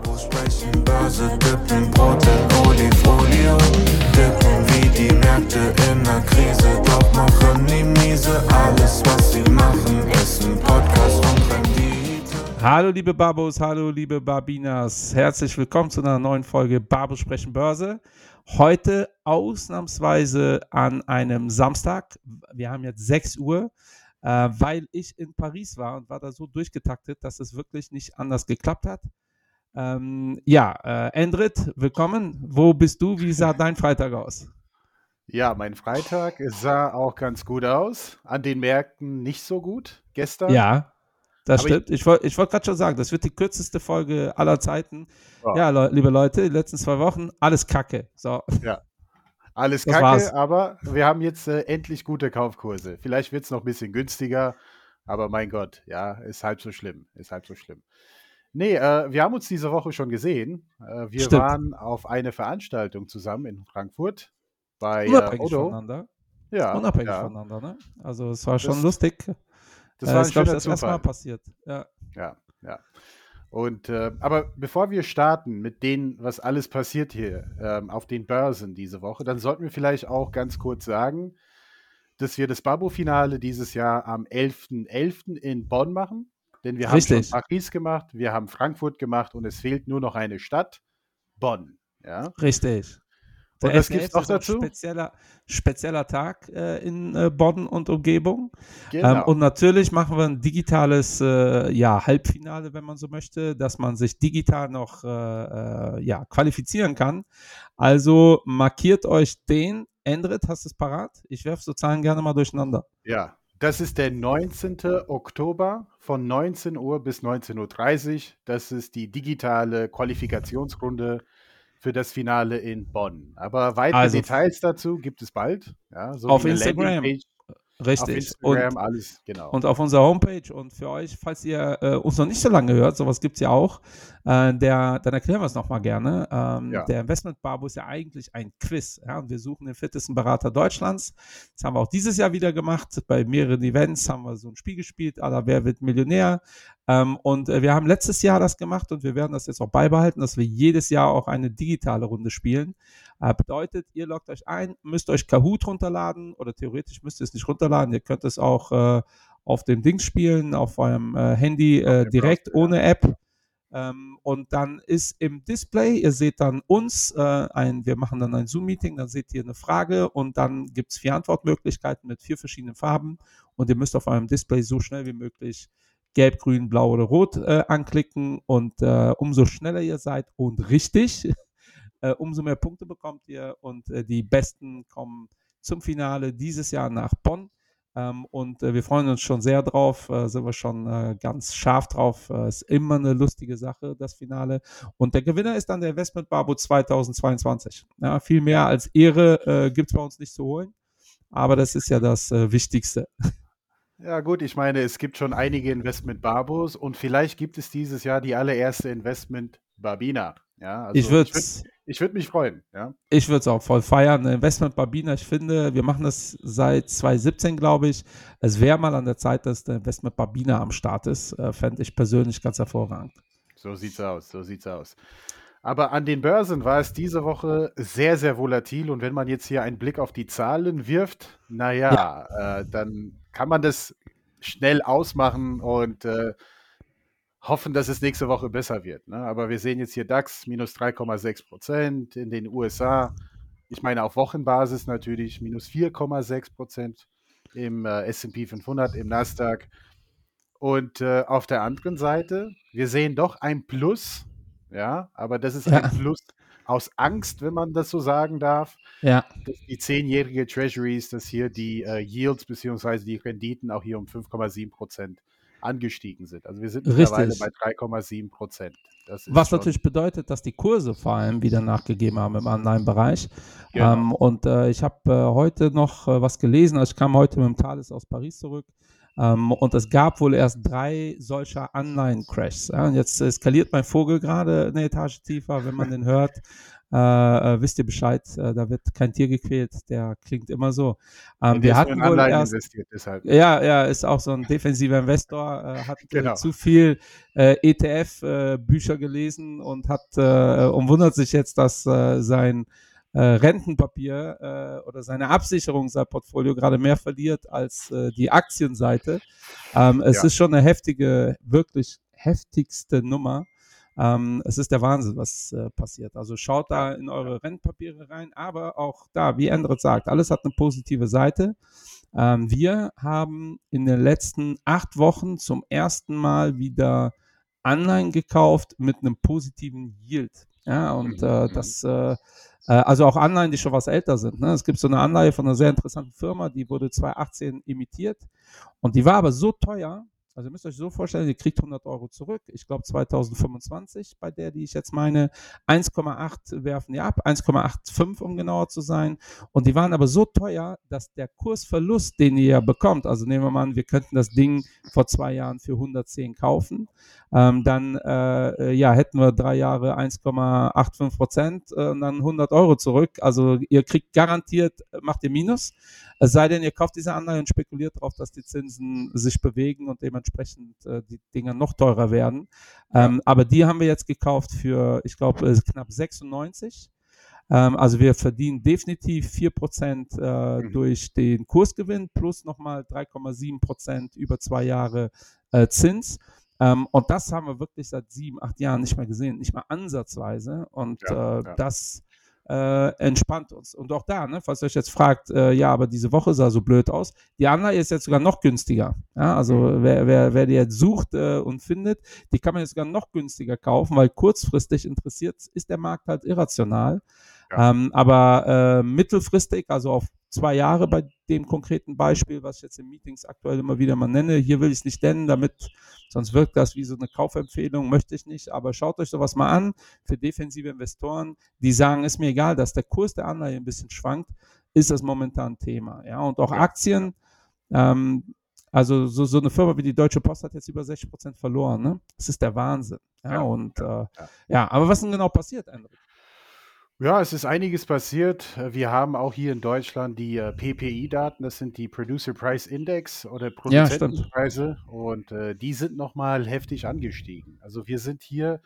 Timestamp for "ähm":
29.74-30.40, 77.60-77.90, 99.16-99.22, 136.30-136.72, 146.90-147.18, 163.72-164.18, 187.96-188.24, 273.92-274.12, 279.18-279.52, 291.40-291.62, 309.74-310.00, 313.98-314.42, 322.14-322.50, 357.32-357.64, 372.94-373.22, 377.48-377.74, 386.60-386.86, 407.70-407.90, 427.72-428.34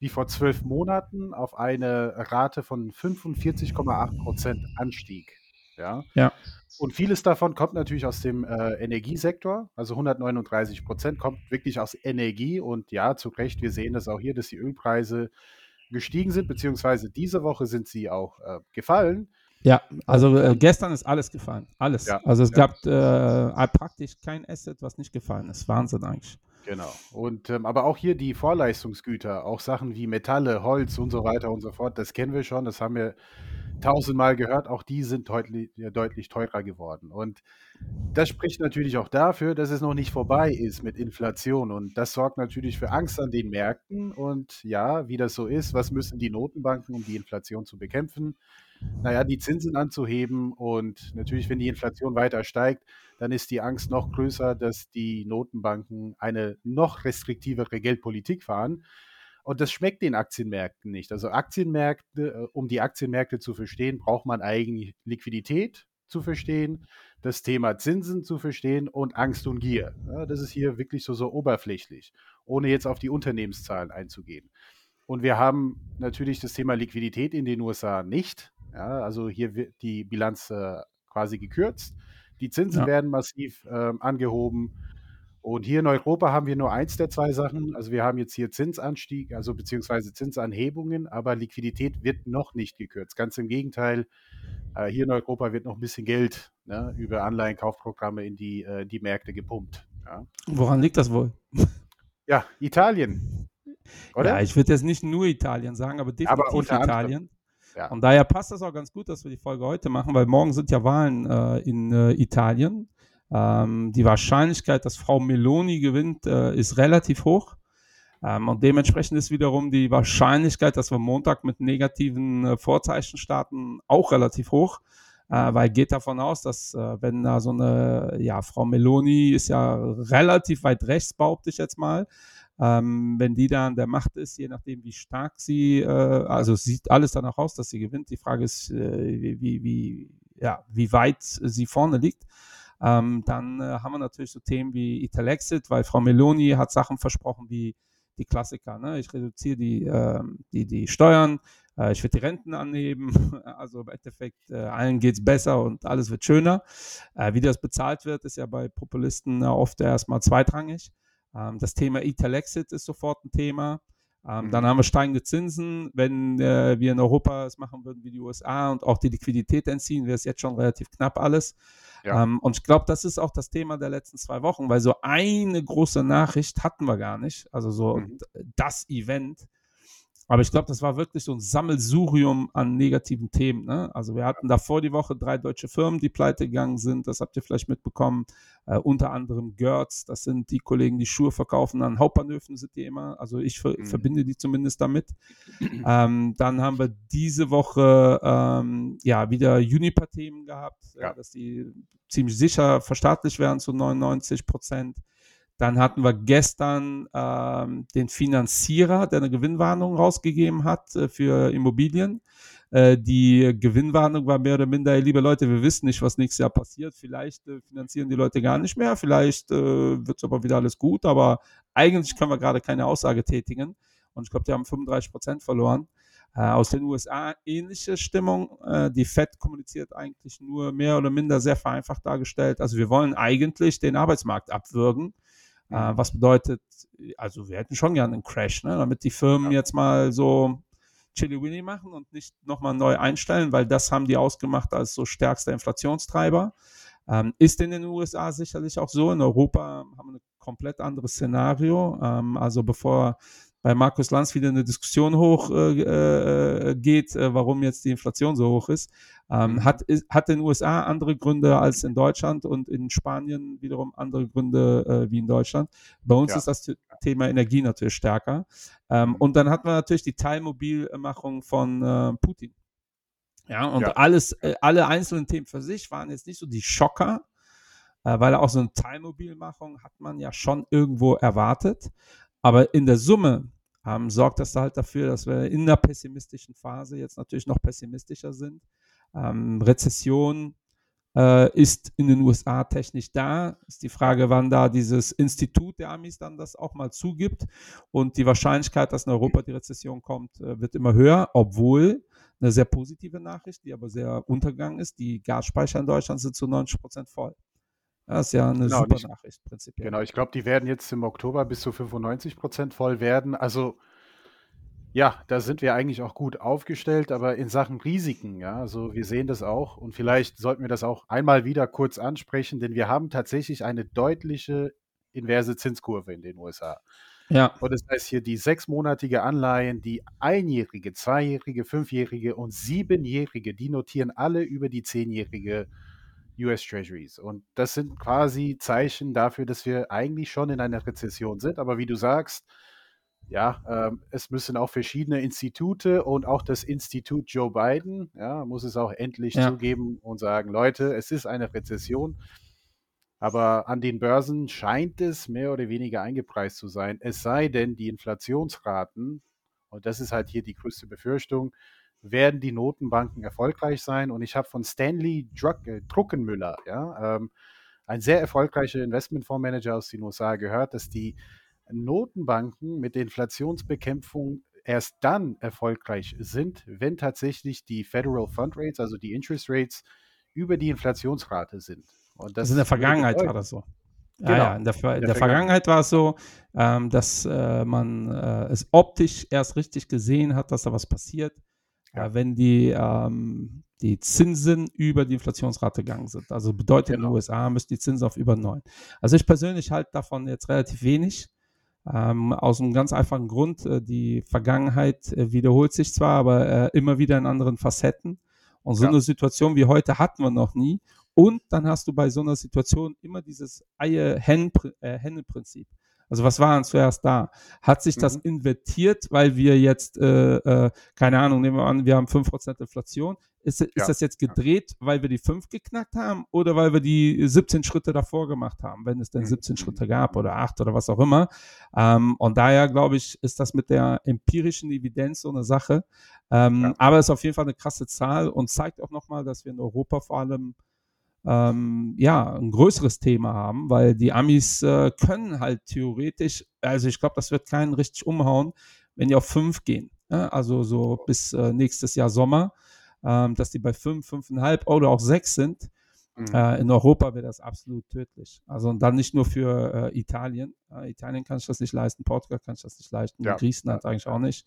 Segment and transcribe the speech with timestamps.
[0.00, 5.32] wie vor zwölf Monaten auf eine Rate von 45,8 Prozent Anstieg.
[5.78, 6.04] Ja?
[6.12, 6.30] ja.
[6.78, 9.70] Und vieles davon kommt natürlich aus dem äh, Energiesektor.
[9.76, 12.60] Also 139 Prozent kommt wirklich aus Energie.
[12.60, 15.30] Und ja, zu Recht, wir sehen das auch hier, dass die Ölpreise
[15.92, 19.28] gestiegen sind, beziehungsweise diese Woche sind sie auch äh, gefallen.
[19.62, 21.68] Ja, also äh, gestern ist alles gefallen.
[21.78, 22.06] Alles.
[22.06, 22.66] Ja, also es ja.
[22.66, 25.68] gab äh, praktisch kein Asset, was nicht gefallen ist.
[25.68, 26.38] Wahnsinn eigentlich.
[26.66, 26.92] Genau.
[27.12, 31.50] Und ähm, aber auch hier die Vorleistungsgüter, auch Sachen wie Metalle, Holz und so weiter
[31.50, 33.14] und so fort, das kennen wir schon, das haben wir
[33.82, 37.10] tausendmal gehört, auch die sind deutlich, deutlich teurer geworden.
[37.12, 37.42] Und
[38.14, 41.70] das spricht natürlich auch dafür, dass es noch nicht vorbei ist mit Inflation.
[41.70, 44.12] Und das sorgt natürlich für Angst an den Märkten.
[44.12, 48.36] Und ja, wie das so ist, was müssen die Notenbanken, um die Inflation zu bekämpfen?
[49.02, 50.52] Naja, die Zinsen anzuheben.
[50.52, 52.84] Und natürlich, wenn die Inflation weiter steigt,
[53.18, 58.84] dann ist die Angst noch größer, dass die Notenbanken eine noch restriktivere Geldpolitik fahren.
[59.42, 61.10] Und das schmeckt den Aktienmärkten nicht.
[61.12, 66.86] Also Aktienmärkte, äh, um die Aktienmärkte zu verstehen, braucht man eigentlich Liquidität zu verstehen,
[67.22, 69.94] das Thema Zinsen zu verstehen und Angst und Gier.
[70.06, 72.12] Ja, das ist hier wirklich so, so oberflächlich,
[72.44, 74.50] ohne jetzt auf die Unternehmenszahlen einzugehen.
[75.06, 78.52] Und wir haben natürlich das Thema Liquidität in den USA nicht.
[78.72, 81.94] Ja, also hier wird die Bilanz äh, quasi gekürzt.
[82.40, 82.86] Die Zinsen ja.
[82.86, 84.74] werden massiv äh, angehoben.
[85.42, 87.74] Und hier in Europa haben wir nur eins der zwei Sachen.
[87.74, 93.16] Also wir haben jetzt hier Zinsanstieg, also beziehungsweise Zinsanhebungen, aber Liquidität wird noch nicht gekürzt.
[93.16, 94.06] Ganz im Gegenteil,
[94.76, 98.86] äh, hier in Europa wird noch ein bisschen Geld ne, über Anleihenkaufprogramme in die, äh,
[98.86, 99.84] die Märkte gepumpt.
[100.06, 100.24] Ja.
[100.46, 101.32] Woran liegt das wohl?
[102.28, 103.48] Ja, Italien.
[104.14, 104.30] Oder?
[104.30, 107.30] Ja, ich würde jetzt nicht nur Italien sagen, aber definitiv aber Italien.
[107.76, 107.88] Ja.
[107.88, 110.52] Und daher passt das auch ganz gut, dass wir die Folge heute machen, weil morgen
[110.52, 112.88] sind ja Wahlen äh, in äh, Italien.
[113.32, 117.56] Ähm, die Wahrscheinlichkeit, dass Frau Meloni gewinnt, äh, ist relativ hoch.
[118.22, 123.80] Ähm, und dementsprechend ist wiederum die Wahrscheinlichkeit, dass wir Montag mit negativen äh, Vorzeichen starten,
[123.88, 124.80] auch relativ hoch.
[125.32, 129.48] äh, weil geht davon aus, dass äh, wenn da so eine, ja, Frau Meloni ist
[129.48, 132.06] ja relativ weit rechts, behaupte ich jetzt mal,
[132.60, 136.54] ähm, wenn die da an der Macht ist, je nachdem, wie stark sie, äh, also
[136.54, 138.10] sieht alles danach aus, dass sie gewinnt.
[138.10, 142.24] Die Frage ist, äh, wie, wie, ja, wie weit sie vorne liegt.
[142.82, 146.98] Ähm, dann äh, haben wir natürlich so Themen wie Italexit, weil Frau Meloni hat Sachen
[146.98, 147.76] versprochen wie
[148.18, 148.78] die Klassiker.
[148.78, 148.98] Ne?
[148.98, 150.20] Ich reduziere die, äh,
[150.52, 151.38] die, die Steuern,
[151.78, 153.12] äh, ich werde die Renten anheben.
[153.44, 156.62] Also im Endeffekt, äh, allen geht es besser und alles wird schöner.
[157.14, 160.90] Äh, wie das bezahlt wird, ist ja bei Populisten oft erstmal zweitrangig.
[161.34, 163.80] Ähm, das Thema Italexit ist sofort ein Thema.
[164.26, 164.50] Ähm, mhm.
[164.50, 165.90] Dann haben wir steigende Zinsen.
[165.94, 169.66] Wenn äh, wir in Europa es machen würden wie die USA und auch die Liquidität
[169.66, 171.56] entziehen, wäre es jetzt schon relativ knapp alles.
[172.04, 172.22] Ja.
[172.22, 174.94] Ähm, und ich glaube, das ist auch das Thema der letzten zwei Wochen, weil so
[175.02, 177.52] eine große Nachricht hatten wir gar nicht.
[177.52, 178.18] Also so mhm.
[178.56, 179.46] das Event.
[180.28, 183.66] Aber ich glaube, das war wirklich so ein Sammelsurium an negativen Themen.
[183.66, 183.94] Ne?
[183.94, 187.06] Also wir hatten davor die Woche drei deutsche Firmen, die pleite gegangen sind.
[187.06, 188.24] Das habt ihr vielleicht mitbekommen.
[188.66, 192.84] Äh, unter anderem Gertz, das sind die Kollegen, die Schuhe verkaufen an Hauptbahnhöfen, sind die
[192.84, 193.18] immer.
[193.18, 193.86] Also ich ver mhm.
[193.86, 195.10] verbinde die zumindest damit.
[195.86, 201.10] ähm, dann haben wir diese Woche ähm, ja wieder Uniper-Themen gehabt, ja.
[201.10, 201.66] äh, dass die
[202.08, 204.98] ziemlich sicher verstaatlicht werden zu 99 Prozent.
[205.62, 212.20] Dann hatten wir gestern ähm, den Finanzierer, der eine Gewinnwarnung rausgegeben hat äh, für Immobilien.
[212.72, 216.50] Äh, die Gewinnwarnung war mehr oder minder, liebe Leute, wir wissen nicht, was nächstes Jahr
[216.50, 216.96] passiert.
[216.96, 220.76] Vielleicht äh, finanzieren die Leute gar nicht mehr, vielleicht äh, wird es aber wieder alles
[220.76, 221.38] gut, aber
[221.74, 223.76] eigentlich können wir gerade keine Aussage tätigen.
[224.14, 225.86] Und ich glaube, die haben 35 Prozent verloren.
[226.34, 228.58] Äh, aus den USA ähnliche Stimmung.
[228.66, 232.60] Äh, die Fed kommuniziert eigentlich nur mehr oder minder sehr vereinfacht dargestellt.
[232.60, 235.14] Also wir wollen eigentlich den Arbeitsmarkt abwürgen.
[235.72, 236.60] Äh, was bedeutet,
[237.16, 238.76] also wir hätten schon gerne einen Crash, ne?
[238.76, 239.58] damit die Firmen ja.
[239.58, 240.62] jetzt mal so
[241.14, 245.04] Chili Winnie machen und nicht nochmal neu einstellen, weil das haben die ausgemacht als so
[245.04, 246.54] stärkster Inflationstreiber.
[247.08, 249.10] Ähm, ist in den USA sicherlich auch so.
[249.12, 251.98] In Europa haben wir ein komplett anderes Szenario.
[252.02, 253.18] Ähm, also bevor
[253.62, 258.34] bei Markus Lanz wieder eine Diskussion hochgeht, äh, äh, geht, äh, warum jetzt die Inflation
[258.34, 258.90] so hoch ist.
[259.30, 259.64] Ähm, mhm.
[259.64, 263.92] hat, ist, hat in den USA andere Gründe als in Deutschland und in Spanien wiederum
[263.96, 265.70] andere Gründe äh, wie in Deutschland.
[266.02, 266.38] Bei uns ja.
[266.38, 268.46] ist das Thema Energie natürlich stärker.
[268.90, 269.14] Ähm, mhm.
[269.16, 272.52] Und dann hatten wir natürlich die Teilmobilmachung von äh, Putin.
[273.46, 273.92] Ja, und ja.
[273.92, 277.24] alles, äh, alle einzelnen Themen für sich waren jetzt nicht so die Schocker,
[278.04, 281.92] weil auch so eine Teilmobilmachung hat man ja schon irgendwo erwartet.
[282.42, 283.50] Aber in der Summe
[283.86, 288.32] ähm, sorgt das halt dafür, dass wir in einer pessimistischen Phase jetzt natürlich noch pessimistischer
[288.32, 288.62] sind.
[289.14, 290.54] Ähm, Rezession
[291.16, 293.56] äh, ist in den USA technisch da.
[293.66, 297.46] Ist die Frage, wann da dieses Institut der Amis dann das auch mal zugibt.
[297.90, 302.04] Und die Wahrscheinlichkeit, dass in Europa die Rezession kommt, äh, wird immer höher, obwohl
[302.40, 304.98] eine sehr positive Nachricht, die aber sehr untergegangen ist.
[304.98, 307.34] Die Gasspeicher in Deutschland sind zu 90 Prozent voll.
[308.06, 309.86] Das ist ja eine genau, super ich, Nachricht prinzipiell.
[309.86, 313.34] Genau, ich glaube, die werden jetzt im Oktober bis zu 95 Prozent voll werden.
[313.34, 313.78] Also
[314.92, 319.06] ja, da sind wir eigentlich auch gut aufgestellt, aber in Sachen Risiken, ja, also wir
[319.06, 322.88] sehen das auch und vielleicht sollten wir das auch einmal wieder kurz ansprechen, denn wir
[322.88, 324.74] haben tatsächlich eine deutliche
[325.12, 326.80] inverse Zinskurve in den USA.
[327.30, 327.54] Ja.
[327.60, 334.10] Und das heißt hier die sechsmonatige Anleihen, die einjährige, zweijährige, fünfjährige und siebenjährige, die notieren
[334.10, 335.68] alle über die zehnjährige
[336.38, 337.18] US Treasuries.
[337.18, 341.58] Und das sind quasi Zeichen dafür, dass wir eigentlich schon in einer Rezession sind.
[341.58, 342.46] Aber wie du sagst,
[343.28, 348.64] ja, ähm, es müssen auch verschiedene Institute und auch das Institut Joe Biden, ja, muss
[348.64, 349.48] es auch endlich ja.
[349.50, 352.18] zugeben und sagen, Leute, es ist eine Rezession.
[353.20, 356.98] Aber an den Börsen scheint es mehr oder weniger eingepreist zu sein.
[357.00, 359.22] Es sei denn, die Inflationsraten,
[359.70, 361.54] und das ist halt hier die größte Befürchtung,
[362.02, 364.10] werden die Notenbanken erfolgreich sein.
[364.10, 367.30] Und ich habe von Stanley Druck, äh, Druckenmüller, ja, ähm,
[367.86, 371.16] ein sehr erfolgreicher Investmentfondsmanager aus den USA, gehört, dass die
[371.70, 378.96] Notenbanken mit der Inflationsbekämpfung erst dann erfolgreich sind, wenn tatsächlich die Federal Fund Rates, also
[378.96, 379.82] die Interest Rates,
[380.34, 381.84] über die Inflationsrate sind.
[382.16, 383.64] Und das also in der Vergangenheit war das so.
[384.18, 384.38] Ja, genau.
[384.38, 386.16] ja, in der, in der, in der Vergangenheit war es so,
[386.54, 391.32] ähm, dass äh, man äh, es optisch erst richtig gesehen hat, dass da was passiert,
[391.94, 392.14] ja.
[392.14, 396.30] wenn die, ähm, die Zinsen über die Inflationsrate gegangen sind.
[396.30, 397.08] Also bedeutet genau.
[397.08, 397.14] in den.
[397.14, 398.62] USA müssen die Zinsen auf über 9.
[399.00, 401.28] Also ich persönlich halte davon jetzt relativ wenig.
[401.92, 406.70] Ähm, aus einem ganz einfachen Grund, äh, die Vergangenheit äh, wiederholt sich zwar, aber äh,
[406.78, 408.20] immer wieder in anderen Facetten.
[408.62, 408.90] Und so ja.
[408.90, 410.80] eine Situation wie heute hatten wir noch nie.
[411.14, 415.66] Und dann hast du bei so einer Situation immer dieses Eier-Henne-Prinzip.
[416.12, 417.30] Also was war denn zuerst da?
[417.62, 418.20] Hat sich das mhm.
[418.24, 423.16] invertiert, weil wir jetzt, äh, äh, keine Ahnung, nehmen wir an, wir haben 5% Inflation.
[423.44, 423.86] Ist, ist Ja.
[423.86, 427.94] das jetzt gedreht, weil wir die 5 geknackt haben oder weil wir die 17 Schritte
[427.94, 429.26] davor gemacht haben, wenn es denn Mhm.
[429.26, 431.28] 17 Schritte gab oder 8 oder was auch immer.
[431.74, 435.82] Ähm, und daher, glaube ich, ist das mit der empirischen Evidenz so eine Sache.
[436.30, 436.74] Ähm, Ja.
[436.76, 439.52] Aber es ist auf jeden Fall eine krasse Zahl und zeigt auch nochmal, dass wir
[439.52, 440.54] in Europa vor allem
[441.24, 446.98] ähm, ja, ein größeres Thema haben, weil die Amis äh, können halt theoretisch, also ich
[446.98, 448.52] glaube, das wird keinen richtig umhauen,
[448.96, 449.90] wenn die auf fünf gehen.
[450.08, 450.28] Ja?
[450.28, 452.52] Also so bis äh, nächstes Jahr Sommer,
[453.04, 455.70] ähm, dass die bei fünf, fünfeinhalb oder auch sechs sind.
[456.16, 456.26] Mhm.
[456.34, 458.42] Äh, in Europa wäre das absolut tödlich.
[458.46, 460.54] Also und dann nicht nur für äh, Italien.
[460.82, 463.36] Italien kann sich das nicht leisten, Portugal kann sich das nicht leisten, Ja.
[463.36, 464.46] Griechenland eigentlich auch nicht.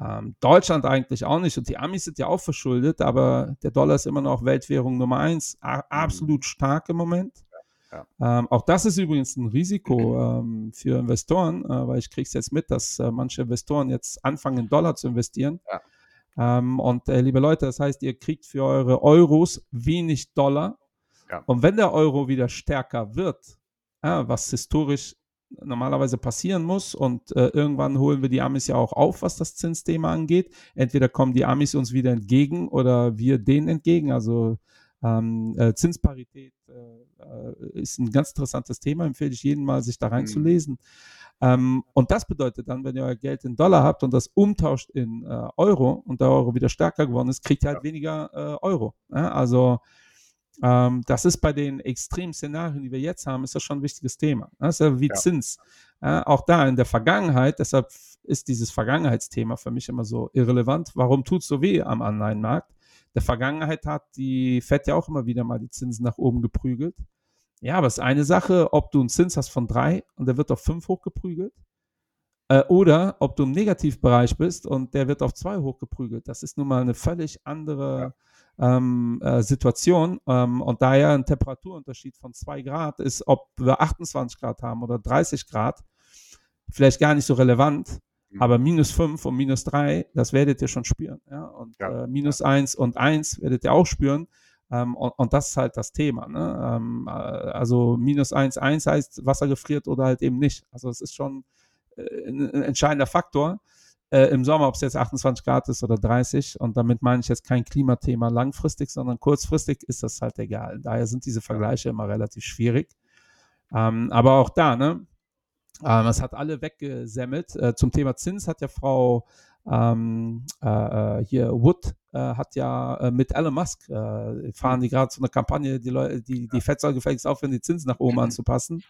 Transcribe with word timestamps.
Ähm, 0.00 0.36
Deutschland 0.40 0.84
eigentlich 0.84 1.24
auch 1.24 1.40
nicht. 1.40 1.58
Und 1.58 1.68
die 1.68 1.76
Amis 1.76 2.04
sind 2.04 2.18
ja 2.18 2.26
auch 2.26 2.40
verschuldet, 2.40 3.00
aber 3.00 3.56
der 3.62 3.70
Dollar 3.70 3.96
ist 3.96 4.06
immer 4.06 4.20
noch 4.20 4.44
Weltwährung 4.44 4.96
Nummer 4.96 5.18
eins. 5.18 5.56
A 5.60 5.80
absolut 5.90 6.44
stark 6.44 6.88
im 6.88 6.96
Moment. 6.96 7.44
Ja. 7.90 8.06
Ähm, 8.20 8.48
auch 8.50 8.62
das 8.62 8.84
ist 8.84 8.98
übrigens 8.98 9.36
ein 9.36 9.46
Risiko 9.46 10.40
ähm, 10.40 10.72
für 10.74 10.98
Investoren, 10.98 11.64
äh, 11.64 11.88
weil 11.88 11.98
ich 11.98 12.10
kriege 12.10 12.26
es 12.26 12.32
jetzt 12.32 12.52
mit, 12.52 12.70
dass 12.70 12.98
äh, 12.98 13.10
manche 13.10 13.42
Investoren 13.42 13.90
jetzt 13.90 14.24
anfangen, 14.24 14.58
in 14.58 14.68
Dollar 14.68 14.94
zu 14.94 15.08
investieren. 15.08 15.60
Ja. 15.70 16.58
Ähm, 16.58 16.78
und 16.78 17.08
äh, 17.08 17.20
liebe 17.20 17.40
Leute, 17.40 17.66
das 17.66 17.80
heißt, 17.80 18.02
ihr 18.02 18.16
kriegt 18.16 18.46
für 18.46 18.64
eure 18.64 19.02
Euros 19.02 19.66
wenig 19.72 20.32
Dollar. 20.34 20.78
Ja. 21.30 21.42
Und 21.46 21.62
wenn 21.62 21.76
der 21.76 21.92
Euro 21.92 22.28
wieder 22.28 22.48
stärker 22.48 23.16
wird, 23.16 23.58
ja, 24.02 24.28
was 24.28 24.48
historisch 24.50 25.16
normalerweise 25.50 26.18
passieren 26.18 26.62
muss 26.62 26.94
und 26.94 27.34
äh, 27.36 27.48
irgendwann 27.48 27.98
holen 27.98 28.22
wir 28.22 28.28
die 28.28 28.42
Amis 28.42 28.66
ja 28.66 28.76
auch 28.76 28.92
auf, 28.92 29.22
was 29.22 29.36
das 29.36 29.56
Zinsthema 29.56 30.12
angeht. 30.12 30.54
Entweder 30.74 31.08
kommen 31.08 31.32
die 31.32 31.44
Amis 31.44 31.74
uns 31.74 31.92
wieder 31.92 32.12
entgegen 32.12 32.68
oder 32.68 33.16
wir 33.18 33.38
denen 33.38 33.68
entgegen. 33.68 34.12
Also 34.12 34.58
ähm, 35.02 35.54
äh, 35.58 35.74
Zinsparität 35.74 36.52
äh, 36.68 36.72
äh, 37.22 37.80
ist 37.80 37.98
ein 37.98 38.10
ganz 38.10 38.30
interessantes 38.30 38.80
Thema, 38.80 39.06
empfehle 39.06 39.32
ich 39.32 39.42
jedem 39.42 39.64
mal, 39.64 39.82
sich 39.82 39.98
da 39.98 40.08
reinzulesen. 40.08 40.78
Ähm, 41.40 41.84
und 41.92 42.10
das 42.10 42.26
bedeutet 42.26 42.68
dann, 42.68 42.84
wenn 42.84 42.96
ihr 42.96 43.04
euer 43.04 43.14
Geld 43.14 43.44
in 43.44 43.54
Dollar 43.54 43.82
habt 43.82 44.02
und 44.02 44.12
das 44.12 44.26
umtauscht 44.28 44.90
in 44.90 45.24
äh, 45.24 45.48
Euro 45.56 46.02
und 46.04 46.20
der 46.20 46.30
Euro 46.30 46.54
wieder 46.54 46.68
stärker 46.68 47.06
geworden 47.06 47.28
ist, 47.28 47.44
kriegt 47.44 47.62
ihr 47.62 47.70
halt 47.70 47.84
weniger 47.84 48.30
äh, 48.32 48.66
Euro. 48.66 48.94
Ja? 49.10 49.30
Also 49.30 49.78
ähm, 50.62 51.02
das 51.06 51.24
ist 51.24 51.38
bei 51.38 51.52
den 51.52 51.80
extremen 51.80 52.32
Szenarien, 52.32 52.82
die 52.82 52.90
wir 52.90 53.00
jetzt 53.00 53.26
haben, 53.26 53.44
ist 53.44 53.54
das 53.54 53.62
schon 53.62 53.78
ein 53.78 53.82
wichtiges 53.82 54.16
Thema. 54.16 54.50
Das 54.58 54.76
ist 54.76 54.80
ja 54.80 55.00
wie 55.00 55.08
Ja. 55.08 55.14
Zins. 55.14 55.58
Ja, 56.00 56.26
auch 56.26 56.44
da 56.46 56.66
in 56.68 56.76
der 56.76 56.84
Vergangenheit, 56.84 57.58
deshalb 57.58 57.88
ist 58.22 58.48
dieses 58.48 58.70
Vergangenheitsthema 58.70 59.56
für 59.56 59.70
mich 59.70 59.88
immer 59.88 60.04
so 60.04 60.30
irrelevant. 60.32 60.92
Warum 60.94 61.24
tut 61.24 61.42
es 61.42 61.48
so 61.48 61.60
weh 61.60 61.82
am 61.82 62.02
Anleihenmarkt? 62.02 62.72
Der 63.14 63.22
Vergangenheit 63.22 63.86
hat 63.86 64.04
die 64.16 64.60
FED 64.60 64.88
ja 64.88 64.94
auch 64.94 65.08
immer 65.08 65.26
wieder 65.26 65.44
mal 65.44 65.58
die 65.58 65.70
Zinsen 65.70 66.04
nach 66.04 66.18
oben 66.18 66.42
geprügelt. 66.42 66.96
Ja, 67.60 67.76
aber 67.76 67.88
es 67.88 67.94
ist 67.94 68.04
eine 68.04 68.24
Sache, 68.24 68.72
ob 68.72 68.92
du 68.92 69.00
einen 69.00 69.08
Zins 69.08 69.36
hast 69.36 69.48
von 69.48 69.66
drei 69.66 70.04
und 70.14 70.26
der 70.26 70.36
wird 70.36 70.50
auf 70.52 70.60
fünf 70.60 70.86
hochgeprügelt. 70.88 71.52
Äh, 72.48 72.62
oder 72.68 73.16
ob 73.20 73.36
du 73.36 73.42
im 73.42 73.50
Negativbereich 73.52 74.36
bist 74.36 74.66
und 74.66 74.94
der 74.94 75.08
wird 75.08 75.22
auf 75.22 75.34
zwei 75.34 75.58
hochgeprügelt. 75.58 76.28
Das 76.28 76.42
ist 76.42 76.56
nun 76.56 76.68
mal 76.68 76.80
eine 76.80 76.94
völlig 76.94 77.44
andere 77.44 78.14
ähm, 78.58 79.20
äh, 79.22 79.42
Situation. 79.42 80.20
Ähm, 80.26 80.60
und 80.60 80.82
daher 80.82 81.10
ein 81.10 81.24
Temperaturunterschied 81.24 82.16
von 82.16 82.34
zwei 82.34 82.62
Grad 82.62 83.00
ist, 83.00 83.26
ob 83.26 83.48
wir 83.56 83.80
28 83.80 84.38
Grad 84.40 84.62
haben 84.62 84.82
oder 84.82 84.98
30 84.98 85.46
Grad, 85.46 85.80
vielleicht 86.70 87.00
gar 87.00 87.14
nicht 87.14 87.26
so 87.26 87.34
relevant. 87.34 88.00
Mhm. 88.30 88.42
Aber 88.42 88.58
minus 88.58 88.90
5 88.90 89.24
und 89.24 89.36
minus 89.36 89.64
3, 89.64 90.06
das 90.14 90.32
werdet 90.32 90.60
ihr 90.60 90.68
schon 90.68 90.84
spüren. 90.84 91.20
Ja? 91.30 91.44
Und 91.44 91.76
Ja, 91.78 92.04
äh, 92.04 92.06
minus 92.06 92.42
1 92.42 92.74
und 92.74 92.96
1 92.96 93.40
werdet 93.40 93.64
ihr 93.64 93.72
auch 93.72 93.86
spüren. 93.86 94.28
Ähm, 94.70 94.96
und, 94.96 95.12
und 95.16 95.32
das 95.32 95.50
ist 95.50 95.56
halt 95.56 95.76
das 95.76 95.92
Thema. 95.92 96.28
Ne? 96.28 96.76
Ähm, 96.76 97.06
äh, 97.08 97.10
also 97.10 97.96
minus 97.96 98.32
1, 98.32 98.58
1 98.58 98.86
heißt, 98.86 99.24
Wasser 99.24 99.48
gefriert 99.48 99.88
oder 99.88 100.04
halt 100.04 100.20
eben 100.20 100.38
nicht. 100.38 100.66
Also 100.70 100.90
es 100.90 101.00
ist 101.00 101.14
schon 101.14 101.44
äh, 101.96 102.28
ein, 102.28 102.50
ein 102.50 102.62
entscheidender 102.62 103.06
Faktor. 103.06 103.60
Äh, 104.10 104.26
Im 104.26 104.44
Sommer, 104.44 104.68
ob 104.68 104.74
es 104.74 104.80
jetzt 104.80 104.96
28 104.96 105.44
Grad 105.44 105.68
ist 105.68 105.82
oder 105.82 105.96
30. 105.96 106.60
Und 106.60 106.76
damit 106.76 107.02
meine 107.02 107.20
ich 107.20 107.28
jetzt 107.28 107.44
kein 107.44 107.64
Klimathema 107.64 108.28
langfristig, 108.28 108.90
sondern 108.90 109.20
kurzfristig 109.20 109.82
ist 109.86 110.02
das 110.02 110.20
halt 110.22 110.38
egal. 110.38 110.80
Daher 110.80 111.06
sind 111.06 111.26
diese 111.26 111.40
Vergleiche 111.40 111.90
immer 111.90 112.08
relativ 112.08 112.44
schwierig. 112.44 112.90
Ähm, 113.74 114.10
aber 114.10 114.34
auch 114.34 114.50
da, 114.50 114.76
ne? 114.76 115.06
Ähm, 115.84 116.06
es 116.06 116.22
hat 116.22 116.34
alle 116.34 116.62
weggesemmelt. 116.62 117.54
Äh, 117.56 117.74
zum 117.74 117.92
Thema 117.92 118.16
Zins 118.16 118.48
hat 118.48 118.60
ja 118.60 118.68
Frau 118.68 119.26
ähm, 119.70 120.46
äh, 120.62 120.68
äh, 121.20 121.24
hier 121.24 121.52
Wood 121.52 121.94
äh, 122.12 122.18
hat 122.18 122.54
ja 122.56 122.96
äh, 122.96 123.10
mit 123.10 123.32
Elon 123.32 123.54
Musk 123.54 123.88
äh, 123.88 124.52
fahren 124.52 124.80
die 124.80 124.88
gerade 124.88 125.12
so 125.12 125.20
eine 125.20 125.28
Kampagne, 125.28 125.78
die 125.78 125.90
Leute, 125.90 126.22
die, 126.22 126.48
die 126.48 126.60
Fed 126.60 126.80
soll 126.80 126.94
gefälligst 126.94 127.26
aufhören, 127.26 127.52
die 127.52 127.60
Zinsen 127.60 127.88
nach 127.88 128.00
oben 128.00 128.18
anzupassen. 128.20 128.82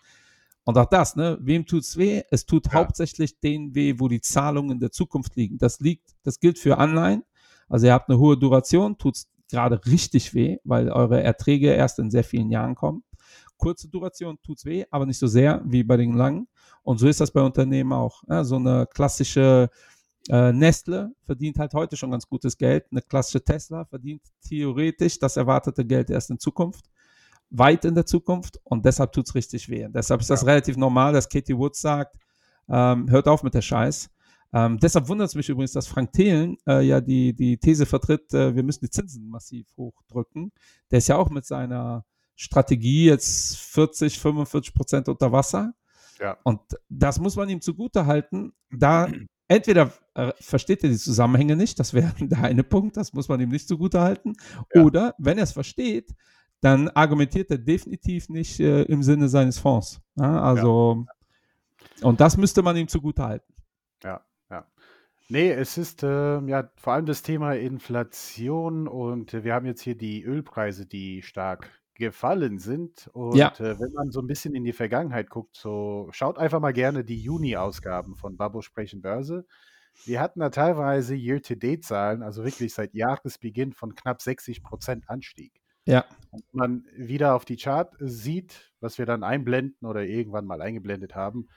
Und 0.68 0.76
auch 0.76 0.84
das, 0.84 1.16
ne? 1.16 1.38
Wem 1.40 1.64
tut's 1.64 1.96
weh? 1.96 2.22
Es 2.30 2.44
tut 2.44 2.66
Ja. 2.66 2.72
hauptsächlich 2.74 3.40
denen 3.40 3.74
weh, 3.74 3.94
wo 3.96 4.06
die 4.06 4.20
Zahlungen 4.20 4.72
in 4.72 4.80
der 4.80 4.92
Zukunft 4.92 5.34
liegen. 5.34 5.56
Das 5.56 5.80
liegt, 5.80 6.14
das 6.24 6.40
gilt 6.40 6.58
für 6.58 6.76
Anleihen. 6.76 7.24
Also 7.70 7.86
ihr 7.86 7.94
habt 7.94 8.10
eine 8.10 8.18
hohe 8.18 8.36
Duration, 8.36 8.98
tut's 8.98 9.30
gerade 9.50 9.80
richtig 9.86 10.34
weh, 10.34 10.58
weil 10.64 10.90
eure 10.90 11.22
Erträge 11.22 11.72
erst 11.72 11.98
in 12.00 12.10
sehr 12.10 12.22
vielen 12.22 12.50
Jahren 12.50 12.74
kommen. 12.74 13.02
Kurze 13.56 13.88
Duration 13.88 14.36
tut's 14.42 14.66
weh, 14.66 14.84
aber 14.90 15.06
nicht 15.06 15.16
so 15.16 15.26
sehr 15.26 15.62
wie 15.64 15.82
bei 15.82 15.96
den 15.96 16.12
langen. 16.12 16.48
Und 16.82 16.98
so 16.98 17.08
ist 17.08 17.22
das 17.22 17.30
bei 17.30 17.40
Unternehmen 17.40 17.94
auch. 17.94 18.22
Ja, 18.28 18.44
so 18.44 18.56
eine 18.56 18.86
klassische 18.92 19.70
äh, 20.28 20.52
Nestle 20.52 21.14
verdient 21.24 21.58
halt 21.58 21.72
heute 21.72 21.96
schon 21.96 22.10
ganz 22.10 22.28
gutes 22.28 22.58
Geld. 22.58 22.84
Eine 22.90 23.00
klassische 23.00 23.42
Tesla 23.42 23.86
verdient 23.86 24.20
theoretisch 24.46 25.18
das 25.18 25.38
erwartete 25.38 25.86
Geld 25.86 26.10
erst 26.10 26.28
in 26.28 26.38
Zukunft, 26.38 26.90
weit 27.50 27.84
in 27.84 27.94
der 27.94 28.06
Zukunft. 28.06 28.60
Und 28.64 28.84
deshalb 28.84 29.12
tut's 29.12 29.34
richtig 29.34 29.68
weh. 29.68 29.84
Und 29.84 29.94
deshalb 29.94 30.20
ist 30.20 30.30
das 30.30 30.42
Ja. 30.42 30.48
relativ 30.48 30.76
normal, 30.76 31.12
dass 31.12 31.28
Katie 31.28 31.56
Woods 31.56 31.80
sagt, 31.80 32.16
ähm, 32.68 33.10
hört 33.10 33.28
auf 33.28 33.42
mit 33.42 33.54
der 33.54 33.62
Scheiß. 33.62 34.10
Ähm, 34.52 34.78
deshalb 34.78 35.08
wundert 35.08 35.28
es 35.28 35.34
mich 35.34 35.48
übrigens, 35.48 35.72
dass 35.72 35.86
Frank 35.86 36.12
Thelen 36.12 36.56
äh, 36.66 36.80
ja 36.80 37.00
die, 37.00 37.34
die 37.34 37.58
These 37.58 37.84
vertritt, 37.84 38.32
äh, 38.32 38.54
wir 38.54 38.62
müssen 38.62 38.80
die 38.84 38.90
Zinsen 38.90 39.28
massiv 39.28 39.66
hochdrücken. 39.76 40.52
Der 40.90 40.98
ist 40.98 41.08
ja 41.08 41.16
auch 41.16 41.28
mit 41.28 41.44
seiner 41.44 42.04
Strategie 42.34 43.06
jetzt 43.06 43.58
40, 43.58 44.18
45 44.18 44.72
Prozent 44.74 45.08
unter 45.08 45.32
Wasser. 45.32 45.74
Ja. 46.18 46.38
Und 46.44 46.60
das 46.88 47.18
muss 47.20 47.36
man 47.36 47.48
ihm 47.48 47.60
zugute 47.60 48.06
halten. 48.06 48.52
Da 48.70 49.08
entweder 49.48 49.92
äh, 50.14 50.32
versteht 50.40 50.82
er 50.82 50.90
die 50.90 50.96
Zusammenhänge 50.96 51.56
nicht, 51.56 51.78
das 51.78 51.92
wäre 51.92 52.12
der 52.20 52.42
eine 52.44 52.64
Punkt, 52.64 52.96
das 52.96 53.12
muss 53.12 53.28
man 53.28 53.40
ihm 53.40 53.50
nicht 53.50 53.68
zugute 53.68 54.00
halten. 54.00 54.34
Ja. 54.74 54.82
Oder 54.82 55.14
wenn 55.18 55.36
er 55.38 55.44
es 55.44 55.52
versteht, 55.52 56.14
dann 56.60 56.88
argumentiert 56.88 57.50
er 57.50 57.58
definitiv 57.58 58.28
nicht 58.28 58.60
äh, 58.60 58.82
im 58.82 59.02
Sinne 59.02 59.28
seines 59.28 59.58
Fonds. 59.58 60.00
Ja, 60.16 60.40
also, 60.42 61.06
und 62.02 62.20
das 62.20 62.36
müsste 62.36 62.62
man 62.62 62.76
ihm 62.76 62.88
zugute 62.88 63.22
halten. 63.24 63.54
Ja, 64.02 64.24
ja. 64.50 64.66
Nee, 65.28 65.50
es 65.52 65.78
ist 65.78 66.02
äh, 66.02 66.40
ja 66.40 66.70
vor 66.76 66.94
allem 66.94 67.06
das 67.06 67.22
Thema 67.22 67.52
Inflation 67.54 68.88
und 68.88 69.34
äh, 69.34 69.44
wir 69.44 69.54
haben 69.54 69.66
jetzt 69.66 69.82
hier 69.82 69.96
die 69.96 70.22
Ölpreise, 70.22 70.86
die 70.86 71.22
stark 71.22 71.70
gefallen 71.94 72.58
sind. 72.58 73.10
Und 73.12 73.36
Ja. 73.36 73.48
äh, 73.58 73.78
wenn 73.78 73.92
man 73.92 74.10
so 74.10 74.20
ein 74.20 74.26
bisschen 74.26 74.54
in 74.54 74.64
die 74.64 74.72
Vergangenheit 74.72 75.28
guckt, 75.28 75.56
so 75.56 76.08
schaut 76.12 76.38
einfach 76.38 76.60
mal 76.60 76.72
gerne 76.72 77.04
die 77.04 77.20
Juni-Ausgaben 77.20 78.14
von 78.14 78.36
Babbo 78.36 78.62
Sprechen 78.62 79.02
Börse. 79.02 79.46
Wir 80.06 80.20
hatten 80.20 80.40
da 80.40 80.48
teilweise 80.50 81.14
Year-to-Date-Zahlen, 81.16 82.22
also 82.22 82.44
wirklich 82.44 82.72
seit 82.72 82.94
Jahresbeginn 82.94 83.72
von 83.72 83.96
knapp 83.96 84.22
60 84.22 84.62
Prozent 84.62 85.10
Anstieg. 85.10 85.57
Ja. 85.88 86.04
Und 86.30 86.44
man 86.52 86.84
wieder 86.94 87.34
auf 87.34 87.46
die 87.46 87.56
Chart 87.56 87.94
sieht, 87.98 88.72
was 88.80 88.98
wir 88.98 89.06
dann 89.06 89.22
einblenden 89.24 89.88
oder 89.88 90.04
irgendwann 90.04 90.44
mal 90.44 90.60
eingeblendet 90.60 91.14
haben, 91.14 91.48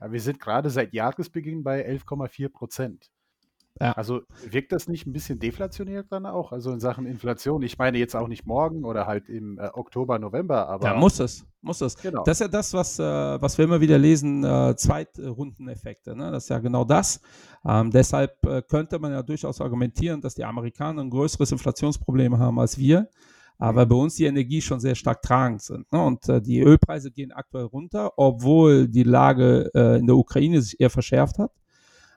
ja, 0.00 0.12
wir 0.12 0.20
sind 0.20 0.38
gerade 0.38 0.70
seit 0.70 0.94
Jahresbeginn 0.94 1.64
bei 1.64 1.84
11,4 1.86 2.48
Prozent. 2.48 3.10
Ja. 3.80 3.92
Also 3.92 4.20
wirkt 4.48 4.70
das 4.70 4.86
nicht 4.86 5.06
ein 5.06 5.12
bisschen 5.12 5.38
deflationär 5.38 6.04
dann 6.04 6.26
auch? 6.26 6.52
Also 6.52 6.70
in 6.72 6.78
Sachen 6.78 7.06
Inflation. 7.06 7.62
Ich 7.62 7.78
meine 7.78 7.98
jetzt 7.98 8.14
auch 8.14 8.28
nicht 8.28 8.46
morgen 8.46 8.84
oder 8.84 9.06
halt 9.06 9.28
im 9.28 9.58
äh, 9.58 9.70
Oktober, 9.72 10.18
November, 10.18 10.68
aber 10.68 10.88
Ja, 10.88 10.94
muss 10.94 11.18
es, 11.18 11.44
muss 11.62 11.80
es. 11.80 11.96
Genau. 11.96 12.22
Das 12.22 12.36
ist 12.36 12.40
ja 12.42 12.48
das, 12.48 12.74
was, 12.74 12.98
äh, 12.98 13.02
was 13.02 13.56
wir 13.56 13.64
immer 13.64 13.80
wieder 13.80 13.98
lesen, 13.98 14.44
äh, 14.44 14.76
Zweitrundeneffekte. 14.76 16.14
Ne? 16.14 16.30
Das 16.30 16.44
ist 16.44 16.50
ja 16.50 16.58
genau 16.58 16.84
das. 16.84 17.20
Ähm, 17.64 17.90
deshalb 17.90 18.44
äh, 18.44 18.62
könnte 18.62 18.98
man 18.98 19.10
ja 19.10 19.22
durchaus 19.22 19.60
argumentieren, 19.60 20.20
dass 20.20 20.34
die 20.34 20.44
Amerikaner 20.44 21.02
ein 21.02 21.10
größeres 21.10 21.50
Inflationsproblem 21.50 22.38
haben 22.38 22.58
als 22.60 22.76
wir, 22.76 23.08
aber 23.62 23.86
bei 23.86 23.94
uns 23.94 24.16
die 24.16 24.24
Energie 24.24 24.60
schon 24.60 24.80
sehr 24.80 24.96
stark 24.96 25.22
tragend 25.22 25.62
sind. 25.62 25.92
Ne? 25.92 26.02
Und 26.04 26.28
äh, 26.28 26.42
die 26.42 26.58
Ölpreise 26.60 27.12
gehen 27.12 27.30
aktuell 27.30 27.66
runter, 27.66 28.10
obwohl 28.16 28.88
die 28.88 29.04
Lage 29.04 29.70
äh, 29.72 30.00
in 30.00 30.08
der 30.08 30.16
Ukraine 30.16 30.60
sich 30.60 30.80
eher 30.80 30.90
verschärft 30.90 31.38
hat. 31.38 31.52